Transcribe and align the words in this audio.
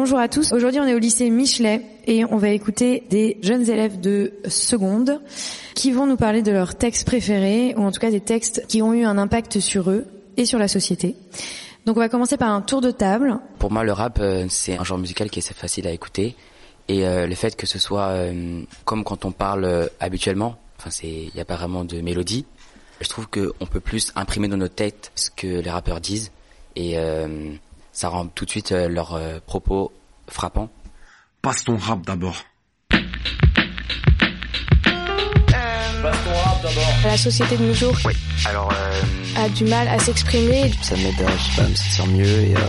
Bonjour 0.00 0.18
à 0.18 0.28
tous. 0.28 0.54
Aujourd'hui, 0.54 0.80
on 0.80 0.86
est 0.86 0.94
au 0.94 0.98
lycée 0.98 1.28
Michelet 1.28 1.82
et 2.06 2.24
on 2.24 2.38
va 2.38 2.48
écouter 2.48 3.04
des 3.10 3.36
jeunes 3.42 3.68
élèves 3.68 4.00
de 4.00 4.32
seconde 4.48 5.20
qui 5.74 5.92
vont 5.92 6.06
nous 6.06 6.16
parler 6.16 6.40
de 6.40 6.50
leurs 6.50 6.74
textes 6.74 7.06
préférés 7.06 7.74
ou 7.76 7.82
en 7.82 7.92
tout 7.92 8.00
cas 8.00 8.10
des 8.10 8.22
textes 8.22 8.64
qui 8.66 8.80
ont 8.80 8.94
eu 8.94 9.04
un 9.04 9.18
impact 9.18 9.60
sur 9.60 9.90
eux 9.90 10.06
et 10.38 10.46
sur 10.46 10.58
la 10.58 10.68
société. 10.68 11.16
Donc, 11.84 11.98
on 11.98 12.00
va 12.00 12.08
commencer 12.08 12.38
par 12.38 12.48
un 12.48 12.62
tour 12.62 12.80
de 12.80 12.90
table. 12.90 13.40
Pour 13.58 13.70
moi, 13.70 13.84
le 13.84 13.92
rap, 13.92 14.20
euh, 14.22 14.46
c'est 14.48 14.78
un 14.78 14.84
genre 14.84 14.96
musical 14.96 15.28
qui 15.28 15.38
est 15.38 15.44
assez 15.44 15.52
facile 15.52 15.86
à 15.86 15.90
écouter. 15.90 16.34
Et 16.88 17.06
euh, 17.06 17.26
le 17.26 17.34
fait 17.34 17.54
que 17.54 17.66
ce 17.66 17.78
soit 17.78 18.06
euh, 18.06 18.62
comme 18.86 19.04
quand 19.04 19.26
on 19.26 19.32
parle 19.32 19.90
habituellement, 20.00 20.56
enfin, 20.78 20.88
c'est, 20.88 21.08
il 21.08 21.30
n'y 21.34 21.42
a 21.42 21.44
pas 21.44 21.56
vraiment 21.56 21.84
de 21.84 22.00
mélodie. 22.00 22.46
Je 23.02 23.08
trouve 23.10 23.28
qu'on 23.28 23.66
peut 23.66 23.80
plus 23.80 24.12
imprimer 24.16 24.48
dans 24.48 24.56
notre 24.56 24.76
tête 24.76 25.12
ce 25.14 25.28
que 25.28 25.60
les 25.60 25.70
rappeurs 25.70 26.00
disent. 26.00 26.30
Et 26.74 26.96
ça 28.00 28.08
rend 28.08 28.28
tout 28.28 28.46
de 28.46 28.50
suite 28.50 28.72
euh, 28.72 28.88
leurs 28.88 29.12
euh, 29.12 29.40
propos 29.44 29.92
frappants. 30.26 30.70
Passe 31.42 31.64
ton 31.64 31.76
rap 31.76 32.00
d'abord. 32.06 32.44
La 37.04 37.16
société 37.16 37.56
de 37.56 37.64
nos 37.64 37.74
jours. 37.74 37.94
Oui. 38.04 38.14
Alors. 38.46 38.70
Euh... 38.72 39.44
A 39.44 39.48
du 39.48 39.64
mal 39.64 39.86
à 39.88 39.98
s'exprimer. 39.98 40.72
Ça 40.82 40.96
m'aide 40.96 41.14
à, 41.26 41.30
je 41.36 41.42
sais 41.44 41.62
pas, 41.62 41.68
me 41.68 41.74
sentir 41.74 42.06
mieux 42.08 42.26
et. 42.26 42.54
Euh... 42.56 42.60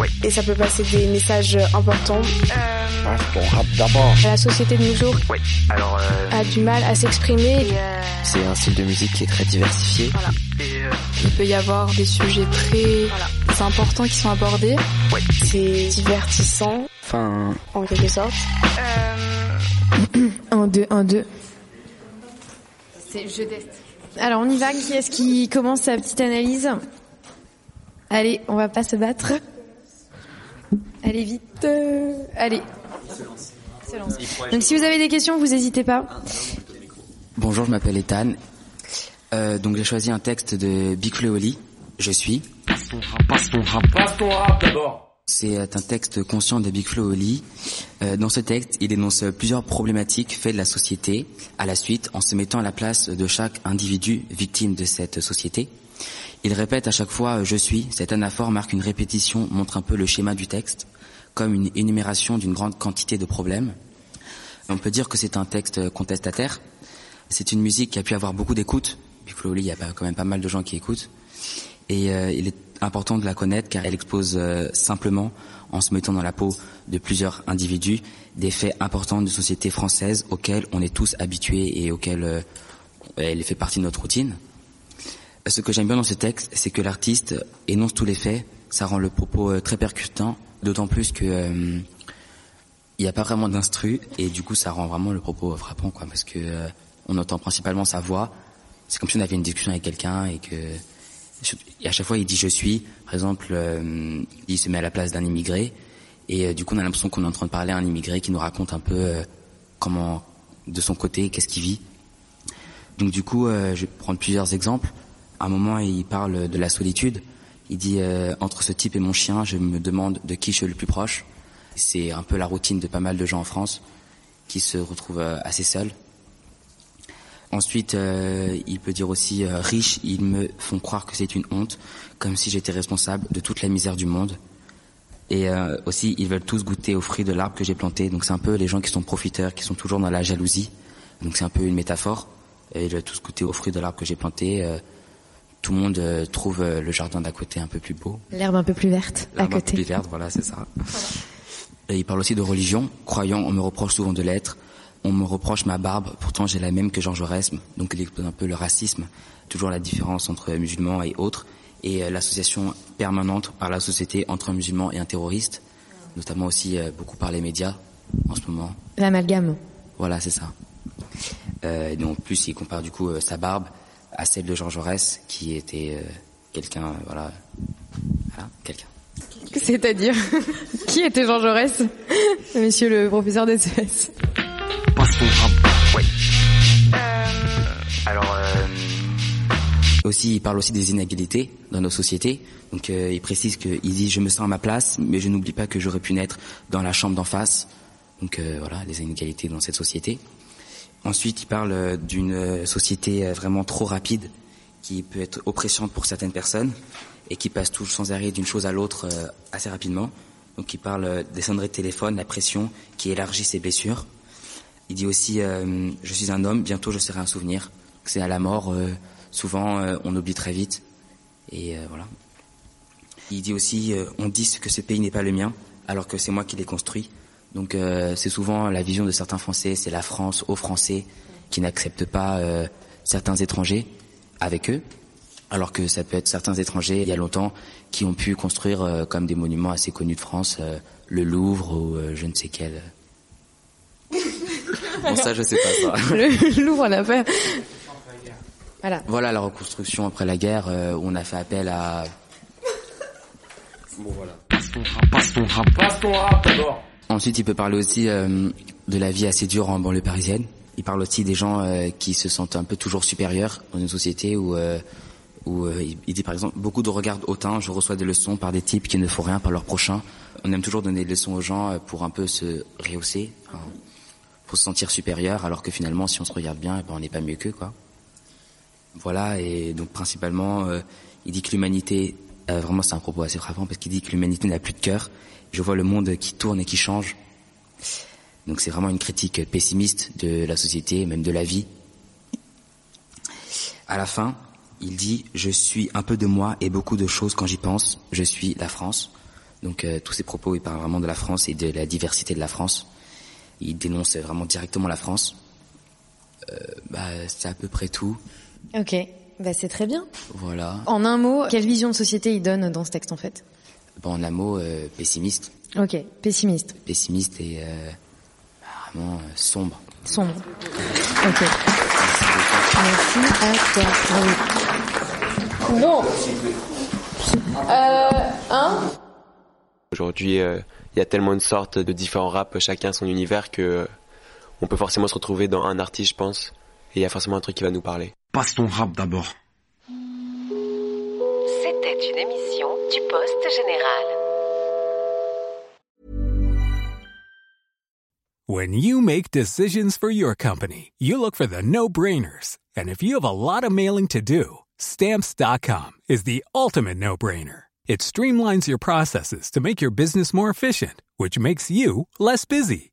Oui. 0.00 0.08
Et 0.24 0.30
ça 0.30 0.42
peut 0.42 0.54
passer 0.54 0.82
des 0.84 1.06
messages 1.06 1.56
importants. 1.74 2.20
Euh, 2.22 3.16
Passe 3.34 3.50
rap 3.52 3.66
d'abord. 3.76 4.14
La 4.22 4.36
société 4.36 4.76
de 4.76 4.84
nos 4.84 4.94
jours. 4.94 5.14
Oui. 5.28 5.38
Alors. 5.70 5.98
Euh... 6.00 6.40
A 6.40 6.44
du 6.44 6.60
mal 6.60 6.82
à 6.84 6.94
s'exprimer. 6.94 7.66
Euh, 7.72 8.00
C'est 8.22 8.44
un 8.44 8.54
style 8.54 8.74
de 8.74 8.82
musique 8.84 9.12
qui 9.12 9.24
est 9.24 9.28
très 9.28 9.44
diversifié. 9.44 10.10
Voilà. 10.12 10.28
Et 10.60 10.82
Il 11.24 11.30
peut 11.30 11.44
y 11.46 11.54
avoir 11.54 11.86
des 11.94 12.04
sujets 12.06 12.46
très 12.52 13.62
importants 13.62 14.04
qui 14.04 14.14
sont 14.14 14.30
abordés. 14.30 14.76
Oui. 15.12 15.20
C'est 15.44 15.88
divertissant. 15.88 16.86
Enfin. 17.04 17.54
En 17.74 17.82
quelque 17.82 18.08
sorte. 18.08 18.32
Euh... 18.78 20.28
1, 20.52 20.66
2, 20.68 20.86
1, 20.90 21.04
2. 21.04 21.24
Je 23.12 23.42
teste. 23.44 23.68
Alors 24.18 24.40
on 24.40 24.50
y 24.50 24.56
va, 24.56 24.72
qui 24.72 24.92
est-ce 24.92 25.10
qui 25.10 25.48
commence 25.48 25.82
sa 25.82 25.96
petite 25.96 26.20
analyse? 26.20 26.68
Allez, 28.10 28.40
on 28.48 28.54
va 28.54 28.68
pas 28.68 28.82
se 28.82 28.96
battre. 28.96 29.34
Allez 31.02 31.24
vite. 31.24 31.66
Allez. 32.36 32.62
Donc 34.52 34.62
si 34.62 34.76
vous 34.76 34.82
avez 34.82 34.98
des 34.98 35.08
questions, 35.08 35.38
vous 35.38 35.48
n'hésitez 35.48 35.84
pas. 35.84 36.06
Bonjour, 37.36 37.64
je 37.64 37.70
m'appelle 37.70 37.96
Ethan. 37.96 38.32
Euh, 39.32 39.58
donc 39.58 39.76
j'ai 39.76 39.84
choisi 39.84 40.10
un 40.10 40.18
texte 40.18 40.54
de 40.54 40.94
Big 40.94 41.14
Je 41.98 42.10
suis. 42.10 42.42
Passe 42.66 43.50
ton. 43.50 43.60
C'est 45.30 45.58
un 45.58 45.82
texte 45.82 46.22
conscient 46.22 46.58
de 46.58 46.70
Big 46.70 46.86
Flo 46.86 47.10
Oli. 47.10 47.42
Euh, 48.00 48.16
dans 48.16 48.30
ce 48.30 48.40
texte, 48.40 48.78
il 48.80 48.94
énonce 48.94 49.24
plusieurs 49.36 49.62
problématiques 49.62 50.34
faites 50.34 50.54
de 50.54 50.56
la 50.56 50.64
société 50.64 51.26
à 51.58 51.66
la 51.66 51.74
suite 51.74 52.08
en 52.14 52.22
se 52.22 52.34
mettant 52.34 52.60
à 52.60 52.62
la 52.62 52.72
place 52.72 53.10
de 53.10 53.26
chaque 53.26 53.60
individu 53.66 54.24
victime 54.30 54.74
de 54.74 54.86
cette 54.86 55.20
société. 55.20 55.68
Il 56.44 56.54
répète 56.54 56.88
à 56.88 56.92
chaque 56.92 57.10
fois 57.10 57.40
euh, 57.40 57.44
je 57.44 57.56
suis. 57.56 57.86
Cette 57.90 58.10
anaphore 58.12 58.50
marque 58.50 58.72
une 58.72 58.80
répétition, 58.80 59.46
montre 59.50 59.76
un 59.76 59.82
peu 59.82 59.96
le 59.96 60.06
schéma 60.06 60.34
du 60.34 60.46
texte, 60.46 60.86
comme 61.34 61.52
une 61.52 61.70
énumération 61.74 62.38
d'une 62.38 62.54
grande 62.54 62.78
quantité 62.78 63.18
de 63.18 63.26
problèmes. 63.26 63.74
On 64.70 64.78
peut 64.78 64.90
dire 64.90 65.10
que 65.10 65.18
c'est 65.18 65.36
un 65.36 65.44
texte 65.44 65.90
contestataire. 65.90 66.58
C'est 67.28 67.52
une 67.52 67.60
musique 67.60 67.90
qui 67.90 67.98
a 67.98 68.02
pu 68.02 68.14
avoir 68.14 68.32
beaucoup 68.32 68.54
d'écoute. 68.54 68.96
Big 69.26 69.34
Flo 69.34 69.50
Oli, 69.50 69.60
il 69.60 69.66
y 69.66 69.72
a 69.72 69.76
quand 69.76 70.06
même 70.06 70.14
pas 70.14 70.24
mal 70.24 70.40
de 70.40 70.48
gens 70.48 70.62
qui 70.62 70.76
écoutent. 70.76 71.10
Et 71.90 72.12
euh, 72.12 72.32
il 72.32 72.48
est 72.48 72.67
important 72.80 73.18
de 73.18 73.24
la 73.24 73.34
connaître 73.34 73.68
car 73.68 73.84
elle 73.84 73.94
expose 73.94 74.36
euh, 74.36 74.68
simplement, 74.72 75.32
en 75.72 75.80
se 75.80 75.92
mettant 75.92 76.12
dans 76.12 76.22
la 76.22 76.32
peau 76.32 76.54
de 76.88 76.98
plusieurs 76.98 77.42
individus, 77.46 78.00
des 78.36 78.50
faits 78.50 78.76
importants 78.80 79.22
de 79.22 79.28
société 79.28 79.70
française 79.70 80.24
auxquels 80.30 80.66
on 80.72 80.80
est 80.80 80.92
tous 80.92 81.14
habitués 81.18 81.82
et 81.82 81.90
auxquels 81.90 82.24
euh, 82.24 82.40
elle 83.16 83.42
fait 83.42 83.54
partie 83.54 83.78
de 83.78 83.84
notre 83.84 84.00
routine. 84.00 84.34
Ce 85.46 85.60
que 85.60 85.72
j'aime 85.72 85.86
bien 85.86 85.96
dans 85.96 86.02
ce 86.02 86.14
texte, 86.14 86.50
c'est 86.54 86.70
que 86.70 86.82
l'artiste 86.82 87.34
énonce 87.68 87.94
tous 87.94 88.04
les 88.04 88.14
faits, 88.14 88.44
ça 88.70 88.86
rend 88.86 88.98
le 88.98 89.10
propos 89.10 89.50
euh, 89.50 89.60
très 89.60 89.76
percutant, 89.76 90.36
d'autant 90.62 90.86
plus 90.86 91.12
que 91.12 91.80
il 93.00 93.04
n'y 93.04 93.08
a 93.08 93.12
pas 93.12 93.22
vraiment 93.22 93.48
d'instru 93.48 94.00
et 94.18 94.28
du 94.28 94.42
coup 94.42 94.56
ça 94.56 94.72
rend 94.72 94.88
vraiment 94.88 95.12
le 95.12 95.20
propos 95.20 95.56
frappant 95.56 95.90
quoi 95.90 96.04
parce 96.08 96.24
que 96.24 96.68
on 97.06 97.16
entend 97.16 97.38
principalement 97.38 97.84
sa 97.84 98.00
voix. 98.00 98.32
C'est 98.88 98.98
comme 98.98 99.08
si 99.08 99.16
on 99.16 99.20
avait 99.20 99.36
une 99.36 99.42
discussion 99.42 99.70
avec 99.70 99.82
quelqu'un 99.82 100.26
et 100.26 100.38
que 100.38 100.56
et 101.80 101.88
à 101.88 101.92
chaque 101.92 102.06
fois 102.06 102.18
il 102.18 102.24
dit 102.24 102.36
je 102.36 102.48
suis. 102.48 102.84
Par 103.04 103.14
exemple, 103.14 103.48
euh, 103.50 104.22
il 104.48 104.58
se 104.58 104.68
met 104.68 104.78
à 104.78 104.82
la 104.82 104.90
place 104.90 105.12
d'un 105.12 105.24
immigré 105.24 105.72
et 106.28 106.46
euh, 106.46 106.54
du 106.54 106.64
coup 106.64 106.74
on 106.74 106.78
a 106.78 106.82
l'impression 106.82 107.08
qu'on 107.08 107.24
est 107.24 107.26
en 107.26 107.32
train 107.32 107.46
de 107.46 107.50
parler 107.50 107.72
à 107.72 107.76
un 107.76 107.84
immigré 107.84 108.20
qui 108.20 108.32
nous 108.32 108.38
raconte 108.38 108.72
un 108.72 108.80
peu 108.80 108.94
euh, 108.94 109.22
comment 109.78 110.24
de 110.66 110.80
son 110.80 110.94
côté 110.94 111.30
qu'est-ce 111.30 111.48
qu'il 111.48 111.62
vit. 111.62 111.80
Donc 112.98 113.10
du 113.10 113.22
coup 113.22 113.48
je 113.48 113.82
vais 113.82 113.86
prendre 113.86 114.18
plusieurs 114.18 114.52
exemples. 114.54 114.92
À 115.38 115.46
un 115.46 115.48
moment 115.48 115.78
il 115.78 116.04
parle 116.04 116.48
de 116.48 116.58
la 116.58 116.68
solitude. 116.68 117.22
Il 117.70 117.78
dit 117.78 118.00
entre 118.40 118.64
ce 118.64 118.72
type 118.72 118.96
et 118.96 118.98
mon 118.98 119.12
chien 119.12 119.44
je 119.44 119.56
me 119.56 119.78
demande 119.78 120.20
de 120.24 120.34
qui 120.34 120.50
je 120.50 120.56
suis 120.56 120.66
le 120.66 120.74
plus 120.74 120.88
proche. 120.88 121.24
C'est 121.76 122.10
un 122.10 122.24
peu 122.24 122.36
la 122.36 122.44
routine 122.44 122.80
de 122.80 122.88
pas 122.88 122.98
mal 122.98 123.16
de 123.16 123.24
gens 123.24 123.38
en 123.38 123.44
France 123.44 123.82
qui 124.48 124.58
se 124.58 124.78
retrouvent 124.78 125.20
assez 125.20 125.62
seuls. 125.62 125.92
Ensuite, 127.50 127.94
euh, 127.94 128.58
il 128.66 128.78
peut 128.78 128.92
dire 128.92 129.08
aussi 129.08 129.44
euh, 129.44 129.60
riches, 129.60 130.00
ils 130.04 130.22
me 130.22 130.48
font 130.58 130.78
croire 130.78 131.06
que 131.06 131.16
c'est 131.16 131.34
une 131.34 131.44
honte, 131.50 131.78
comme 132.18 132.36
si 132.36 132.50
j'étais 132.50 132.72
responsable 132.72 133.26
de 133.30 133.40
toute 133.40 133.62
la 133.62 133.68
misère 133.68 133.96
du 133.96 134.06
monde. 134.06 134.36
Et 135.30 135.48
euh, 135.48 135.76
aussi, 135.86 136.14
ils 136.18 136.26
veulent 136.26 136.44
tous 136.44 136.64
goûter 136.64 136.94
aux 136.94 137.00
fruits 137.00 137.24
de 137.24 137.32
l'arbre 137.32 137.54
que 137.54 137.64
j'ai 137.64 137.74
planté. 137.74 138.10
Donc 138.10 138.24
c'est 138.24 138.32
un 138.32 138.38
peu 138.38 138.54
les 138.54 138.68
gens 138.68 138.80
qui 138.80 138.90
sont 138.90 139.02
profiteurs, 139.02 139.54
qui 139.54 139.64
sont 139.64 139.74
toujours 139.74 139.98
dans 139.98 140.10
la 140.10 140.22
jalousie. 140.22 140.70
Donc 141.22 141.36
c'est 141.36 141.44
un 141.44 141.48
peu 141.50 141.62
une 141.62 141.74
métaphore. 141.74 142.28
Et 142.74 142.84
ils 142.84 142.90
veulent 142.90 143.02
tous 143.02 143.22
goûter 143.22 143.44
aux 143.44 143.52
fruits 143.52 143.72
de 143.72 143.80
l'arbre 143.80 143.98
que 143.98 144.04
j'ai 144.04 144.16
planté. 144.16 144.64
Euh, 144.64 144.78
tout 145.62 145.72
le 145.72 145.78
monde 145.78 145.98
euh, 145.98 146.24
trouve 146.24 146.62
euh, 146.62 146.80
le 146.80 146.92
jardin 146.92 147.20
d'à 147.20 147.32
côté 147.32 147.60
un 147.60 147.66
peu 147.66 147.78
plus 147.78 147.94
beau. 147.94 148.18
L'herbe 148.30 148.54
un 148.54 148.64
peu 148.64 148.74
plus 148.74 148.88
verte 148.88 149.28
à 149.34 149.38
L'herbe 149.38 149.54
un 149.54 149.56
peu 149.56 149.60
côté. 149.60 149.74
plus 149.74 149.82
verte, 149.84 150.06
voilà, 150.08 150.30
c'est 150.30 150.44
ça. 150.44 150.66
Et 151.88 151.96
il 151.96 152.04
parle 152.04 152.20
aussi 152.20 152.34
de 152.34 152.42
religion. 152.42 152.88
Croyant, 153.06 153.38
on 153.40 153.50
me 153.50 153.60
reproche 153.60 153.94
souvent 153.94 154.12
de 154.12 154.22
l'être. 154.22 154.56
On 155.04 155.12
me 155.12 155.24
reproche 155.24 155.64
ma 155.64 155.78
barbe, 155.78 156.10
pourtant 156.20 156.46
j'ai 156.46 156.58
la 156.58 156.70
même 156.70 156.90
que 156.90 157.00
Jean 157.00 157.14
Jaurès. 157.14 157.50
Donc 157.76 157.92
il 157.94 158.00
expose 158.00 158.26
un 158.26 158.32
peu 158.32 158.46
le 158.46 158.54
racisme, 158.54 159.06
toujours 159.48 159.70
la 159.70 159.78
différence 159.78 160.28
entre 160.28 160.52
musulmans 160.54 161.02
et 161.02 161.14
autres, 161.16 161.46
et 161.82 162.02
euh, 162.02 162.10
l'association 162.10 162.74
permanente 162.96 163.52
par 163.58 163.70
la 163.70 163.80
société 163.80 164.24
entre 164.28 164.50
un 164.50 164.54
musulman 164.54 164.90
et 164.92 164.98
un 164.98 165.04
terroriste, 165.04 165.62
notamment 166.16 166.46
aussi 166.46 166.78
euh, 166.78 166.90
beaucoup 166.96 167.16
par 167.16 167.30
les 167.30 167.40
médias 167.40 167.74
en 168.28 168.34
ce 168.34 168.40
moment. 168.48 168.74
L'amalgame. 168.96 169.54
Voilà, 169.98 170.20
c'est 170.20 170.30
ça. 170.30 170.52
Euh, 171.64 171.90
et 171.90 171.96
donc, 171.96 172.18
en 172.18 172.22
plus, 172.22 172.48
il 172.48 172.54
compare 172.54 172.82
du 172.82 172.90
coup 172.90 173.08
euh, 173.08 173.20
sa 173.20 173.36
barbe 173.36 173.64
à 174.12 174.24
celle 174.24 174.44
de 174.44 174.54
Jean 174.54 174.70
Jaurès, 174.70 175.20
qui 175.28 175.54
était 175.56 175.96
euh, 175.96 176.02
quelqu'un, 176.52 176.94
voilà, 177.06 177.32
voilà, 178.34 178.48
quelqu'un. 178.64 178.86
C'est-à-dire? 179.54 180.14
Qui 180.86 181.00
était 181.00 181.24
Jean 181.24 181.40
Jaurès? 181.40 181.82
Monsieur 182.54 182.88
le 182.88 183.08
professeur 183.08 183.46
de 183.46 183.56
il 190.10 190.40
parle 190.40 190.58
aussi 190.58 190.72
des 190.72 190.90
inégalités 190.90 191.50
dans 191.70 191.80
nos 191.80 191.90
sociétés. 191.90 192.40
Donc, 192.72 192.90
euh, 192.90 193.10
il 193.12 193.20
précise 193.20 193.56
qu'il 193.56 193.80
dit 193.80 194.10
je 194.10 194.20
me 194.20 194.28
sens 194.28 194.40
à 194.40 194.46
ma 194.46 194.58
place, 194.58 194.98
mais 194.98 195.20
je 195.20 195.28
n'oublie 195.28 195.52
pas 195.52 195.66
que 195.66 195.80
j'aurais 195.80 196.00
pu 196.00 196.12
naître 196.12 196.38
dans 196.70 196.82
la 196.82 196.92
chambre 196.92 197.16
d'en 197.16 197.24
face. 197.24 197.68
Donc, 198.20 198.38
euh, 198.38 198.56
voilà, 198.60 198.84
les 198.84 199.02
inégalités 199.02 199.48
dans 199.48 199.60
cette 199.60 199.74
société. 199.76 200.18
Ensuite, 201.04 201.42
il 201.42 201.46
parle 201.46 201.72
euh, 201.72 201.96
d'une 201.96 202.66
société 202.66 203.30
vraiment 203.32 203.64
trop 203.64 203.84
rapide, 203.84 204.30
qui 204.82 205.02
peut 205.02 205.20
être 205.20 205.40
oppressante 205.46 205.92
pour 205.92 206.06
certaines 206.06 206.32
personnes 206.32 206.72
et 207.30 207.36
qui 207.36 207.48
passe 207.48 207.70
tout 207.70 207.86
sans 207.86 208.12
arrêt 208.12 208.30
d'une 208.30 208.46
chose 208.46 208.64
à 208.64 208.72
l'autre 208.72 209.08
assez 209.52 209.68
rapidement. 209.68 210.10
Donc 210.56 210.72
il 210.72 210.78
parle 210.78 211.24
des 211.34 211.42
sonneries 211.42 211.68
de 211.68 211.72
téléphone, 211.72 212.16
la 212.16 212.24
pression 212.24 212.70
qui 212.96 213.10
élargit 213.10 213.44
ses 213.44 213.58
blessures. 213.58 214.06
Il 214.88 214.96
dit 214.96 215.04
aussi 215.04 215.40
je 215.40 216.12
suis 216.14 216.30
un 216.30 216.44
homme, 216.44 216.62
bientôt 216.62 216.90
je 216.90 216.98
serai 216.98 217.20
un 217.20 217.26
souvenir. 217.26 217.70
C'est 218.04 218.22
à 218.22 218.28
la 218.28 218.38
mort, 218.38 218.74
souvent 219.30 219.78
euh, 219.78 219.96
on 220.04 220.14
oublie 220.14 220.34
très 220.34 220.52
vite. 220.52 220.82
Et 221.50 221.76
euh, 221.76 221.86
voilà. 221.88 222.06
Il 223.30 223.42
dit 223.42 223.52
aussi 223.52 223.92
euh, 223.92 224.06
on 224.18 224.28
dit 224.28 224.58
que 224.60 224.70
ce 224.70 224.80
pays 224.80 225.00
n'est 225.00 225.10
pas 225.10 225.22
le 225.22 225.32
mien, 225.32 225.52
alors 225.86 226.06
que 226.06 226.18
c'est 226.18 226.32
moi 226.32 226.44
qui 226.44 226.56
l'ai 226.56 226.64
construit. 226.64 227.10
Donc 227.54 227.74
c'est 228.14 228.28
souvent 228.28 228.68
la 228.68 228.82
vision 228.82 229.06
de 229.06 229.10
certains 229.10 229.38
Français, 229.38 229.74
c'est 229.74 229.90
la 229.90 230.02
France 230.02 230.44
aux 230.48 230.54
Français 230.54 231.06
qui 231.48 231.62
n'acceptent 231.62 232.04
pas 232.04 232.42
certains 233.04 233.36
étrangers 233.36 233.86
avec 234.38 234.68
eux, 234.68 234.82
alors 235.50 235.72
que 235.72 235.86
ça 235.86 236.04
peut 236.04 236.16
être 236.16 236.28
certains 236.28 236.54
étrangers 236.54 237.02
il 237.02 237.08
y 237.08 237.12
a 237.12 237.16
longtemps 237.16 237.52
qui 237.90 238.04
ont 238.04 238.14
pu 238.14 238.36
construire 238.36 238.82
euh, 238.82 239.04
comme 239.04 239.26
des 239.26 239.34
monuments 239.34 239.70
assez 239.70 239.90
connus 239.90 240.14
de 240.14 240.20
France, 240.20 240.58
euh, 240.60 240.78
le 241.08 241.24
Louvre 241.24 241.72
ou 241.72 241.96
euh, 241.96 242.12
je 242.14 242.26
ne 242.26 242.34
sais 242.34 242.48
quel. 242.48 242.82
bon 245.02 245.16
ça 245.16 245.34
je 245.34 245.42
sais 245.42 245.56
pas 245.56 245.96
ça. 245.96 246.14
Le 246.14 246.64
Louvre, 246.64 246.84
on 246.86 246.92
a 246.92 247.02
pas. 247.02 247.24
Voilà. 248.80 249.02
Voilà 249.06 249.32
la 249.32 249.40
reconstruction 249.40 250.06
après 250.06 250.24
la 250.24 250.36
guerre 250.36 250.66
euh, 250.68 250.94
où 250.94 251.02
on 251.04 251.14
a 251.14 251.24
fait 251.24 251.36
appel 251.36 251.68
à. 251.68 252.04
Bon 253.98 254.10
voilà. 254.12 254.36
Passe 254.48 254.70
ton 254.70 254.80
rap, 254.82 255.10
passe 255.10 255.32
ton 255.32 255.44
rap, 255.46 255.74
passe 255.74 256.00
ton 256.00 256.12
rap 256.12 256.44
d'abord. 256.46 256.82
Ensuite, 257.08 257.38
il 257.38 257.44
peut 257.44 257.54
parler 257.54 257.76
aussi 257.78 258.08
euh, 258.08 258.50
de 258.86 258.98
la 258.98 259.10
vie 259.10 259.26
assez 259.26 259.46
dure 259.46 259.70
en 259.70 259.78
banlieue 259.80 260.02
parisienne. 260.02 260.44
Il 260.76 260.84
parle 260.84 261.00
aussi 261.02 261.24
des 261.24 261.34
gens 261.34 261.60
euh, 261.60 261.88
qui 261.98 262.14
se 262.14 262.28
sentent 262.28 262.54
un 262.54 262.62
peu 262.64 262.76
toujours 262.76 263.02
supérieurs 263.02 263.62
dans 263.72 263.80
une 263.80 263.88
société 263.88 264.36
où, 264.36 264.54
euh, 264.54 264.78
où 265.46 265.64
euh, 265.64 265.82
il- 266.06 266.14
dit 266.14 266.22
par 266.22 266.34
exemple 266.34 266.56
beaucoup 266.58 266.82
de 266.84 266.90
regards 266.90 267.18
hautains. 267.26 267.58
Je 267.58 267.72
reçois 267.72 267.96
des 267.96 268.04
leçons 268.04 268.36
par 268.36 268.52
des 268.52 268.62
types 268.62 268.86
qui 268.86 268.98
ne 268.98 269.08
font 269.08 269.22
rien 269.22 269.40
par 269.40 269.50
leur 269.50 269.64
prochain. 269.64 270.02
On 270.44 270.52
aime 270.52 270.62
toujours 270.62 270.82
donner 270.82 271.02
des 271.04 271.10
leçons 271.10 271.32
aux 271.32 271.40
gens 271.40 271.80
pour 271.86 272.04
un 272.04 272.10
peu 272.10 272.28
se 272.28 272.62
rehausser, 272.78 273.32
hein, 273.52 273.58
pour 274.46 274.56
se 274.56 274.62
sentir 274.62 274.92
supérieur, 274.92 275.44
alors 275.44 275.62
que 275.62 275.72
finalement, 275.72 276.06
si 276.06 276.20
on 276.20 276.24
se 276.24 276.32
regarde 276.32 276.58
bien, 276.58 276.78
eh 276.78 276.82
ben, 276.84 276.94
on 276.94 277.00
n'est 277.00 277.08
pas 277.08 277.20
mieux 277.20 277.34
qu'eux, 277.34 277.50
quoi. 277.50 277.72
Voilà, 279.02 279.40
et 279.40 279.72
donc 279.74 279.88
principalement, 279.88 280.66
euh, 280.66 280.80
il 281.24 281.32
dit 281.32 281.42
que 281.42 281.50
l'humanité, 281.50 282.16
euh, 282.50 282.60
vraiment 282.60 282.82
c'est 282.82 282.94
un 282.94 283.00
propos 283.00 283.22
assez 283.22 283.38
frappant, 283.38 283.66
parce 283.66 283.78
qu'il 283.78 283.92
dit 283.92 284.00
que 284.00 284.10
l'humanité 284.10 284.48
n'a 284.48 284.58
plus 284.58 284.72
de 284.72 284.80
cœur. 284.80 285.10
Je 285.52 285.62
vois 285.62 285.76
le 285.76 285.84
monde 285.84 286.16
qui 286.16 286.34
tourne 286.34 286.60
et 286.60 286.64
qui 286.64 286.76
change. 286.76 287.16
Donc 288.46 288.60
c'est 288.60 288.70
vraiment 288.70 288.88
une 288.88 288.98
critique 288.98 289.48
pessimiste 289.50 290.12
de 290.18 290.44
la 290.46 290.56
société, 290.56 291.06
même 291.06 291.22
de 291.22 291.30
la 291.30 291.44
vie. 291.44 291.66
À 293.86 293.96
la 293.96 294.06
fin, 294.06 294.36
il 294.80 294.96
dit 294.96 295.24
je 295.34 295.50
suis 295.50 295.90
un 295.94 296.02
peu 296.02 296.16
de 296.16 296.26
moi 296.26 296.56
et 296.60 296.70
beaucoup 296.70 296.96
de 296.96 297.06
choses 297.06 297.34
quand 297.34 297.46
j'y 297.46 297.56
pense. 297.56 298.00
Je 298.12 298.22
suis 298.22 298.54
la 298.54 298.68
France. 298.68 299.12
Donc 299.62 299.84
euh, 299.84 300.00
tous 300.00 300.12
ces 300.12 300.22
propos, 300.22 300.54
il 300.54 300.60
parle 300.60 300.78
vraiment 300.78 301.00
de 301.00 301.06
la 301.06 301.14
France 301.14 301.48
et 301.48 301.54
de 301.54 301.70
la 301.70 301.86
diversité 301.86 302.34
de 302.34 302.40
la 302.40 302.48
France. 302.48 302.86
Il 303.60 303.76
dénonce 303.76 304.16
vraiment 304.16 304.46
directement 304.46 304.88
la 304.88 304.96
France. 304.96 305.36
Euh, 306.50 306.56
bah, 306.90 307.06
c'est 307.26 307.48
à 307.48 307.54
peu 307.54 307.68
près 307.68 307.88
tout. 307.88 308.16
Ok, 308.74 308.94
bah 309.40 309.52
c'est 309.54 309.68
très 309.68 309.86
bien. 309.86 310.04
Voilà. 310.34 310.76
En 310.86 311.04
un 311.04 311.16
mot, 311.16 311.44
quelle 311.50 311.66
vision 311.66 311.88
de 311.88 311.94
société 311.94 312.34
il 312.34 312.42
donne 312.42 312.70
dans 312.70 312.84
ce 312.84 312.90
texte 312.90 313.12
en 313.12 313.16
fait? 313.16 313.44
Bon, 314.02 314.12
en 314.12 314.22
un 314.22 314.30
mot, 314.30 314.58
euh, 314.58 314.86
pessimiste. 314.96 315.52
Ok, 315.76 315.96
pessimiste, 316.22 316.74
Pessimiste 316.86 317.40
et 317.40 317.58
euh, 317.62 317.90
vraiment 318.92 319.14
euh, 319.14 319.30
sombre. 319.34 319.78
sombre. 320.04 320.32
Ok. 321.26 321.44
Merci 322.74 323.18
à 323.42 323.52
toi. 323.74 323.82
Bravo. 325.68 325.80
Bon. 325.80 326.02
Euh, 327.68 328.10
hein? 328.50 328.80
Aujourd'hui, 329.92 330.40
euh, 330.40 330.58
il 330.94 330.98
y 330.98 331.02
a 331.02 331.04
tellement 331.04 331.32
une 331.32 331.40
sorte 331.40 331.78
de 331.78 331.92
différents 331.92 332.28
rap, 332.28 332.58
chacun 332.58 332.92
son 332.92 333.06
univers, 333.06 333.50
que 333.50 333.62
euh, 333.62 333.86
on 334.62 334.66
peut 334.66 334.76
forcément 334.76 335.08
se 335.08 335.14
retrouver 335.14 335.48
dans 335.48 335.64
un 335.64 335.78
artiste, 335.78 336.10
je 336.10 336.14
pense, 336.16 336.52
et 336.94 337.00
il 337.00 337.02
y 337.02 337.04
a 337.04 337.08
forcément 337.08 337.36
un 337.36 337.40
truc 337.40 337.56
qui 337.56 337.64
va 337.64 337.70
nous 337.70 337.80
parler. 337.82 338.14
Passe 338.32 338.54
ton 338.54 338.66
rap 338.66 338.92
d'abord. 338.92 339.26
C'était 341.62 342.10
une 342.10 342.18
émission 342.18 342.68
du 342.90 343.00
Poste 343.08 343.56
Général. 343.56 344.04
When 348.46 348.72
you 348.72 349.02
make 349.02 349.30
decisions 349.30 349.98
for 349.98 350.10
your 350.10 350.34
company, 350.34 350.92
you 350.98 351.20
look 351.20 351.36
for 351.36 351.46
the 351.46 351.62
no-brainers. 351.62 352.56
And 352.74 352.88
if 352.88 353.02
you 353.02 353.14
have 353.14 353.24
a 353.24 353.30
lot 353.30 353.62
of 353.62 353.72
mailing 353.72 354.08
to 354.08 354.22
do, 354.22 354.60
stamps.com 354.78 355.92
is 356.08 356.22
the 356.22 356.42
ultimate 356.54 356.96
no-brainer. 356.96 357.64
It 357.86 358.00
streamlines 358.00 358.66
your 358.66 358.78
processes 358.78 359.50
to 359.50 359.60
make 359.60 359.80
your 359.80 359.90
business 359.90 360.32
more 360.32 360.50
efficient, 360.50 361.02
which 361.16 361.38
makes 361.38 361.70
you 361.70 362.06
less 362.18 362.44
busy. 362.44 362.92